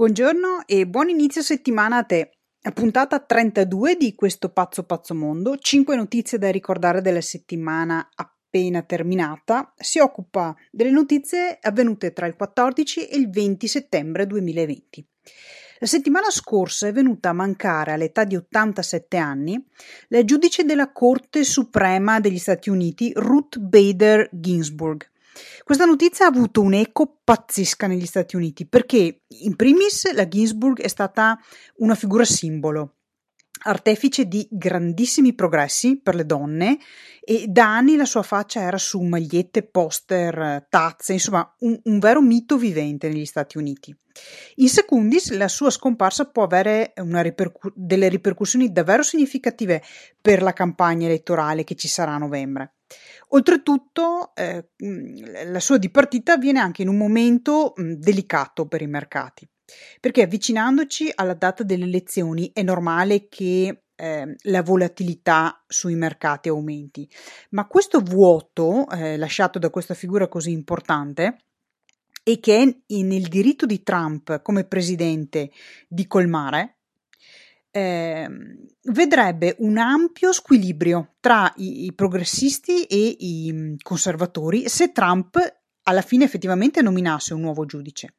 [0.00, 2.38] Buongiorno e buon inizio settimana a te.
[2.72, 9.74] Puntata 32 di questo pazzo pazzo mondo, 5 notizie da ricordare della settimana appena terminata,
[9.76, 15.06] si occupa delle notizie avvenute tra il 14 e il 20 settembre 2020.
[15.80, 19.62] La settimana scorsa è venuta a mancare all'età di 87 anni
[20.08, 25.09] la giudice della Corte Suprema degli Stati Uniti Ruth Bader Ginsburg
[25.64, 30.88] questa notizia ha avuto un'eco pazzesca negli Stati Uniti perché, in primis, la Ginsburg è
[30.88, 31.38] stata
[31.76, 32.96] una figura simbolo,
[33.62, 36.78] artefice di grandissimi progressi per le donne
[37.20, 42.22] e da anni la sua faccia era su magliette, poster, tazze, insomma un, un vero
[42.22, 43.94] mito vivente negli Stati Uniti.
[44.56, 49.82] In secundis, la sua scomparsa può avere ripercu- delle ripercussioni davvero significative
[50.20, 52.74] per la campagna elettorale che ci sarà a novembre.
[53.32, 54.70] Oltretutto, eh,
[55.46, 59.48] la sua dipartita avviene anche in un momento mh, delicato per i mercati,
[60.00, 67.08] perché avvicinandoci alla data delle elezioni è normale che eh, la volatilità sui mercati aumenti,
[67.50, 71.36] ma questo vuoto eh, lasciato da questa figura così importante
[72.24, 75.50] e che è nel diritto di Trump come presidente
[75.86, 76.79] di colmare,
[77.70, 78.28] eh,
[78.84, 86.02] vedrebbe un ampio squilibrio tra i, i progressisti e i mm, conservatori se Trump alla
[86.02, 88.14] fine effettivamente nominasse un nuovo giudice.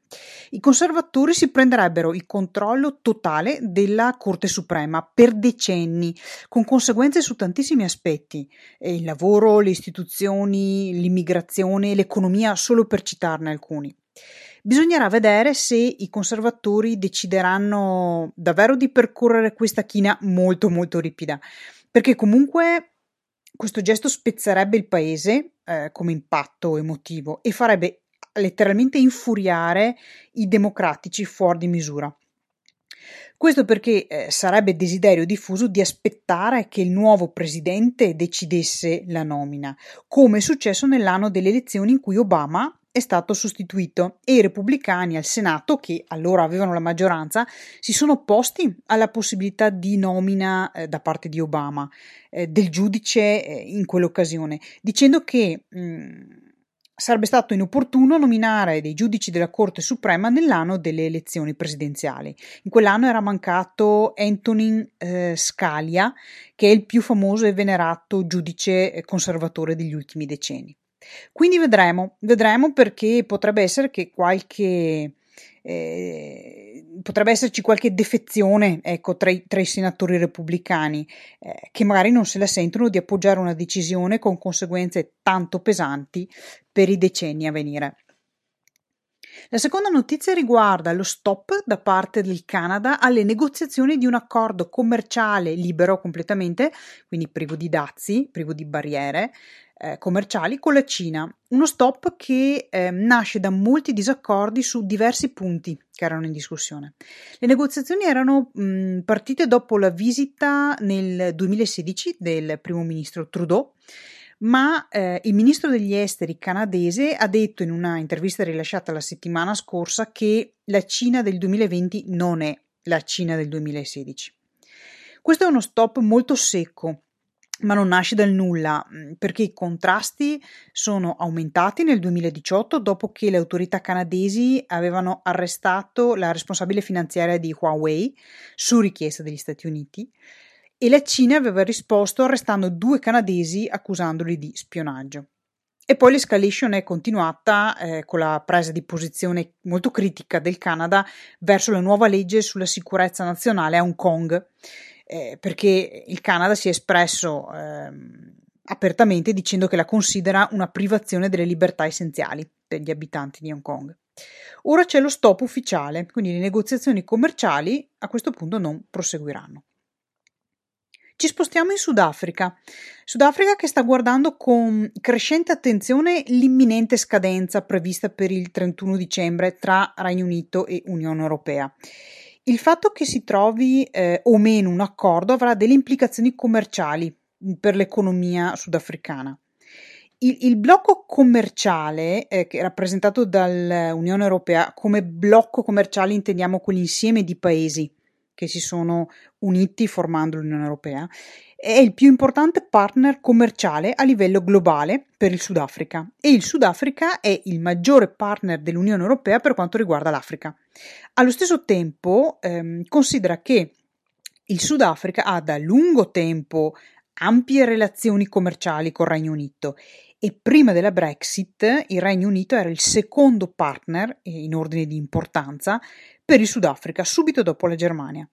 [0.52, 6.13] I conservatori si prenderebbero il controllo totale della Corte Suprema per decenni,
[6.49, 13.95] con conseguenze su tantissimi aspetti, il lavoro, le istituzioni, l'immigrazione, l'economia, solo per citarne alcuni.
[14.64, 21.40] Bisognerà vedere se i conservatori decideranno davvero di percorrere questa china molto molto ripida,
[21.90, 22.92] perché comunque
[23.56, 28.03] questo gesto spezzerebbe il paese eh, come impatto emotivo e farebbe
[28.34, 29.95] letteralmente infuriare
[30.34, 32.16] i democratici fuori di misura.
[33.36, 39.75] Questo perché eh, sarebbe desiderio diffuso di aspettare che il nuovo presidente decidesse la nomina,
[40.08, 45.16] come è successo nell'anno delle elezioni in cui Obama è stato sostituito e i repubblicani
[45.16, 47.47] al Senato, che allora avevano la maggioranza,
[47.79, 51.90] si sono opposti alla possibilità di nomina eh, da parte di Obama
[52.29, 56.22] eh, del giudice eh, in quell'occasione, dicendo che mh, mm,
[56.94, 62.35] sarebbe stato inopportuno nominare dei giudici della Corte Suprema nell'anno delle elezioni presidenziali.
[62.63, 66.13] In quell'anno era mancato Antonin eh, Scalia,
[66.56, 70.75] che è il più famoso e venerato giudice eh, conservatore degli ultimi decenni.
[71.31, 75.13] Quindi vedremo, vedremo perché potrebbe essere che qualche
[75.63, 81.07] eh, potrebbe esserci qualche defezione ecco, tra, i, tra i senatori repubblicani
[81.39, 86.27] eh, che magari non se la sentono di appoggiare una decisione con conseguenze tanto pesanti
[86.72, 87.97] per i decenni a venire.
[89.49, 94.69] La seconda notizia riguarda lo stop da parte del Canada alle negoziazioni di un accordo
[94.69, 96.72] commerciale libero completamente,
[97.07, 99.31] quindi privo di dazi, privo di barriere,
[99.84, 101.28] eh, commerciali con la Cina.
[101.50, 106.94] Uno stop che eh, nasce da molti disaccordi su diversi punti che erano in discussione.
[107.40, 113.74] Le negoziazioni erano mh, partite dopo la visita nel 2016 del primo ministro Trudeau
[114.41, 119.53] ma eh, il ministro degli esteri canadese ha detto in una intervista rilasciata la settimana
[119.53, 124.34] scorsa che la Cina del 2020 non è la Cina del 2016.
[125.22, 127.03] Questo è uno stop molto secco
[127.61, 130.41] ma non nasce dal nulla, mm, perché i contrasti
[130.72, 137.55] sono aumentati nel 2018 dopo che le autorità canadesi avevano arrestato la responsabile finanziaria di
[137.57, 138.16] Huawei
[138.55, 140.09] su richiesta degli Stati Uniti
[140.77, 145.28] e la Cina aveva risposto arrestando due canadesi accusandoli di spionaggio.
[145.85, 151.05] E poi l'escalation è continuata eh, con la presa di posizione molto critica del Canada
[151.39, 154.47] verso la nuova legge sulla sicurezza nazionale a Hong Kong
[155.11, 157.91] eh, perché il Canada si è espresso eh,
[158.63, 163.61] apertamente dicendo che la considera una privazione delle libertà essenziali per gli abitanti di Hong
[163.61, 163.94] Kong.
[164.63, 169.63] Ora c'è lo stop ufficiale, quindi le negoziazioni commerciali a questo punto non proseguiranno.
[171.17, 172.57] Ci spostiamo in Sudafrica.
[173.03, 179.93] Sudafrica che sta guardando con crescente attenzione l'imminente scadenza prevista per il 31 dicembre tra
[179.97, 181.72] Regno Unito e Unione Europea.
[182.52, 187.53] Il fatto che si trovi eh, o meno un accordo avrà delle implicazioni commerciali mm,
[187.53, 189.40] per l'economia sudafricana.
[190.18, 197.90] Il, il blocco commerciale, eh, rappresentato dall'Unione Europea, come blocco commerciale intendiamo quell'insieme di paesi
[198.34, 199.08] che si sono
[199.40, 201.08] uniti formando l'Unione Europea,
[201.56, 207.22] è il più importante partner commerciale a livello globale per il Sudafrica e il Sudafrica
[207.22, 210.53] è il maggiore partner dell'Unione Europea per quanto riguarda l'Africa.
[211.14, 213.73] Allo stesso tempo ehm, considera che
[214.46, 216.73] il Sudafrica ha da lungo tempo
[217.22, 219.76] ampie relazioni commerciali col Regno Unito
[220.20, 225.79] e prima della Brexit il Regno Unito era il secondo partner in ordine di importanza
[226.23, 228.28] per il Sudafrica, subito dopo la Germania.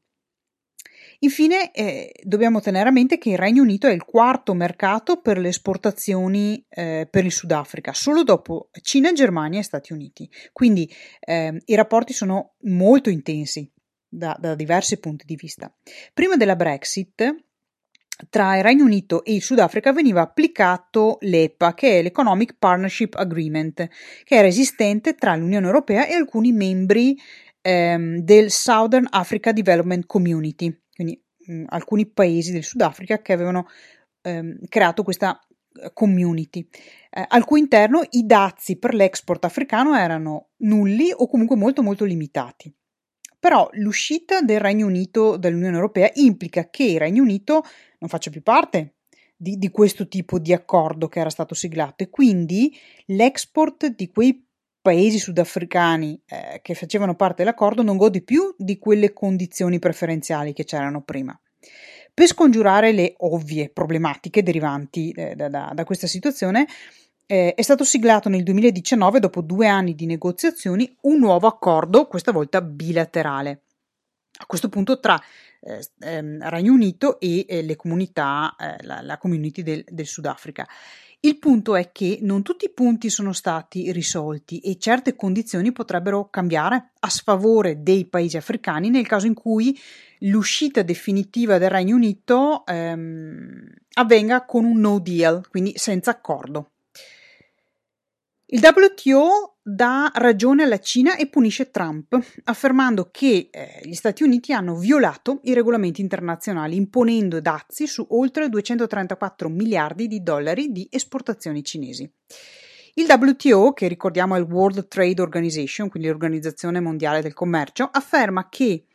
[1.21, 5.39] Infine, eh, dobbiamo tenere a mente che il Regno Unito è il quarto mercato per
[5.39, 10.31] le esportazioni eh, per il Sudafrica, solo dopo Cina, Germania e Stati Uniti.
[10.53, 10.89] Quindi
[11.19, 13.69] eh, i rapporti sono molto intensi
[14.09, 15.75] da, da diversi punti di vista.
[16.15, 17.35] Prima della Brexit,
[18.31, 23.89] tra il Regno Unito e il Sudafrica veniva applicato l'EPA, che è l'Economic Partnership Agreement,
[24.23, 27.17] che era esistente tra l'Unione Europea e alcuni membri
[27.61, 33.69] ehm, del Southern Africa Development Community, quindi mh, alcuni paesi del Sudafrica che avevano
[34.23, 35.39] ehm, creato questa
[35.81, 36.69] eh, community,
[37.11, 42.05] eh, al cui interno i dazi per l'export africano erano nulli o comunque molto molto
[42.05, 42.75] limitati.
[43.39, 47.63] Però l'uscita del Regno Unito dall'Unione Europea implica che il Regno Unito
[48.01, 48.97] non faccia più parte
[49.37, 54.48] di, di questo tipo di accordo che era stato siglato e quindi l'export di quei
[54.89, 60.65] paesi sudafricani eh, che facevano parte dell'accordo non gode più di quelle condizioni preferenziali che
[60.65, 61.39] c'erano prima.
[62.15, 66.67] Per scongiurare le ovvie problematiche derivanti eh, da, da, da, questa situazione,
[67.27, 72.33] eh, è stato siglato nel 2019, dopo due anni di negoziazioni, un nuovo accordo, questa
[72.33, 73.65] volta bilaterale.
[74.41, 75.21] A questo punto tra
[75.61, 80.67] eh, ehm, Regno Unito e eh, le comunità, eh, la, la, community del, del Sudafrica.
[81.21, 86.29] Il punto è che non tutti i punti sono stati risolti e certe condizioni potrebbero
[86.31, 89.77] cambiare a sfavore dei paesi africani nel caso in cui
[90.21, 96.71] l'uscita definitiva del Regno Unito ehm, avvenga con un no deal, quindi senza accordo.
[98.51, 104.55] Il WTO dà ragione alla Cina e punisce Trump, affermando che eh, gli Stati Uniti
[104.55, 111.63] hanno violato i regolamenti internazionali, imponendo dazi su oltre 234 miliardi di dollari di esportazioni
[111.63, 112.11] cinesi.
[112.95, 118.49] Il WTO, che ricordiamo è il World Trade Organization, quindi l'Organizzazione Mondiale del Commercio, afferma
[118.49, 118.87] che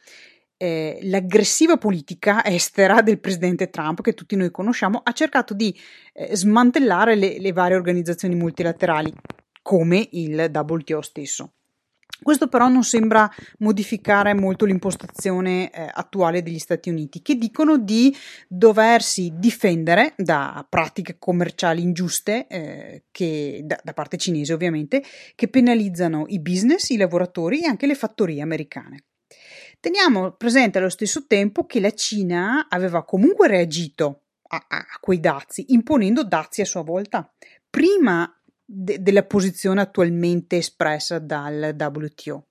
[0.58, 5.78] eh, l'aggressiva politica estera del presidente Trump, che tutti noi conosciamo, ha cercato di
[6.14, 9.14] eh, smantellare le, le varie organizzazioni multilaterali,
[9.74, 11.54] come il WTO stesso.
[12.22, 13.28] Questo però non sembra
[13.58, 18.16] modificare molto l'impostazione eh, attuale degli Stati Uniti, che dicono di
[18.48, 25.04] doversi difendere da pratiche commerciali ingiuste, eh, che, da, da, parte cinese ovviamente,
[25.34, 29.06] che penalizzano i business, i lavoratori e anche le fattorie americane.
[29.80, 35.66] Teniamo presente allo stesso tempo che la Cina aveva comunque reagito a, a quei dazi,
[35.70, 37.28] imponendo dazi a sua volta.
[37.72, 38.32] Prima
[38.66, 42.48] de- della posizione attualmente espressa dal WTO.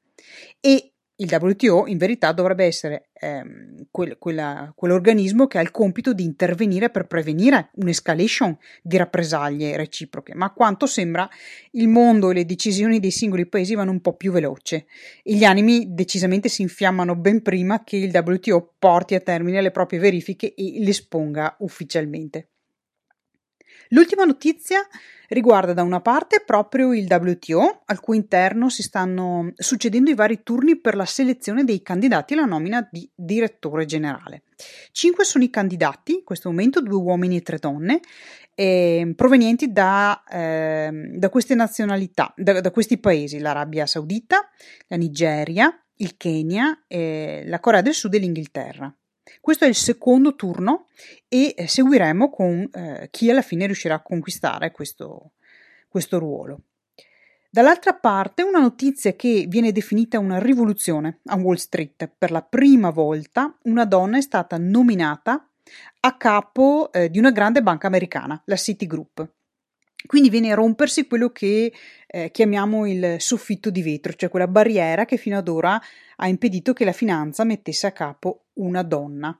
[0.61, 0.93] E
[1.23, 6.25] il WTO in verità dovrebbe essere ehm, quel, quella, quell'organismo che ha il compito di
[6.25, 11.29] intervenire per prevenire un'escalation di rappresaglie reciproche, ma a quanto sembra
[11.73, 14.87] il mondo e le decisioni dei singoli paesi vanno un po' più veloce
[15.23, 19.71] e gli animi decisamente si infiammano ben prima che il WTO porti a termine le
[19.71, 22.49] proprie verifiche e le esponga ufficialmente.
[23.93, 24.87] L'ultima notizia
[25.29, 30.43] riguarda da una parte proprio il WTO, al cui interno si stanno succedendo i vari
[30.43, 34.45] turni per la selezione dei candidati alla nomina di direttore generale.
[34.93, 38.01] Cinque sono i candidati, in questo momento due uomini e tre donne,
[38.55, 44.49] eh, provenienti da, eh, da, queste nazionalità, da, da, questi paesi, l'Arabia Saudita,
[44.87, 48.95] la Nigeria, il Kenya, eh, la Corea del Sud e l'Inghilterra.
[49.41, 50.87] Questo è il secondo turno
[51.29, 55.33] e eh, seguiremo con eh, chi alla fine riuscirà a conquistare questo,
[55.89, 56.63] questo ruolo.
[57.51, 62.11] Dall'altra parte, una notizia che viene definita una rivoluzione a Wall Street.
[62.17, 65.47] Per la prima volta una donna è stata nominata
[66.01, 69.29] a capo eh, di una grande banca americana, la Citigroup.
[70.07, 71.73] Quindi viene a rompersi quello che
[72.07, 75.81] eh, chiamiamo il soffitto di vetro, cioè quella barriera che fino ad ora
[76.17, 79.39] ha impedito che la finanza mettesse a capo una donna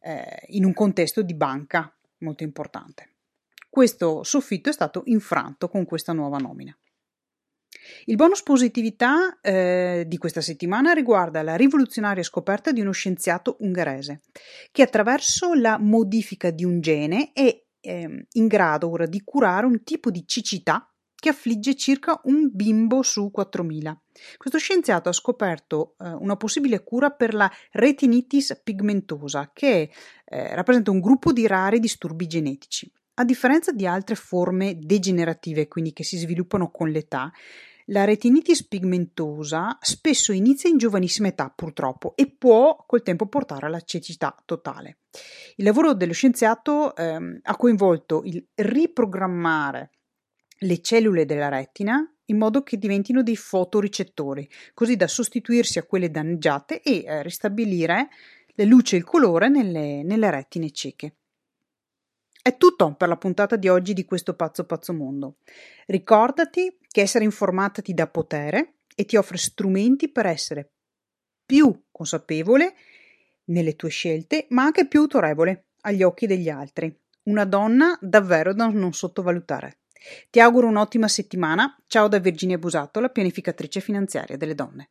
[0.00, 3.14] eh, in un contesto di banca molto importante.
[3.68, 6.76] Questo soffitto è stato infranto con questa nuova nomina.
[8.04, 14.22] Il bonus positività eh, di questa settimana riguarda la rivoluzionaria scoperta di uno scienziato ungherese
[14.72, 19.82] che attraverso la modifica di un gene è eh, in grado ora di curare un
[19.82, 24.00] tipo di cecità che affligge circa un bimbo su 4000.
[24.36, 29.90] Questo scienziato ha scoperto eh, una possibile cura per la retinitis pigmentosa, che
[30.24, 32.90] eh, rappresenta un gruppo di rari disturbi genetici.
[33.14, 37.32] A differenza di altre forme degenerative, quindi che si sviluppano con l'età,
[37.90, 43.80] la retinitis pigmentosa spesso inizia in giovanissima età, purtroppo, e può col tempo portare alla
[43.80, 44.98] cecità totale.
[45.56, 49.90] Il lavoro dello scienziato ehm, ha coinvolto il riprogrammare
[50.60, 56.10] le cellule della retina in modo che diventino dei fotoricettori, così da sostituirsi a quelle
[56.10, 58.08] danneggiate e eh, ristabilire
[58.54, 61.14] la luce e il colore nelle, nelle retine cieche.
[62.40, 65.36] È tutto per la puntata di oggi di questo pazzo pazzo mondo.
[65.86, 70.70] Ricordati che essere informata ti dà potere e ti offre strumenti per essere
[71.44, 72.74] più consapevole
[73.44, 76.94] nelle tue scelte, ma anche più autorevole agli occhi degli altri.
[77.24, 79.78] Una donna davvero da non sottovalutare.
[80.30, 81.76] Ti auguro un'ottima settimana.
[81.86, 84.86] Ciao da Virginia Busato, la pianificatrice finanziaria delle donne.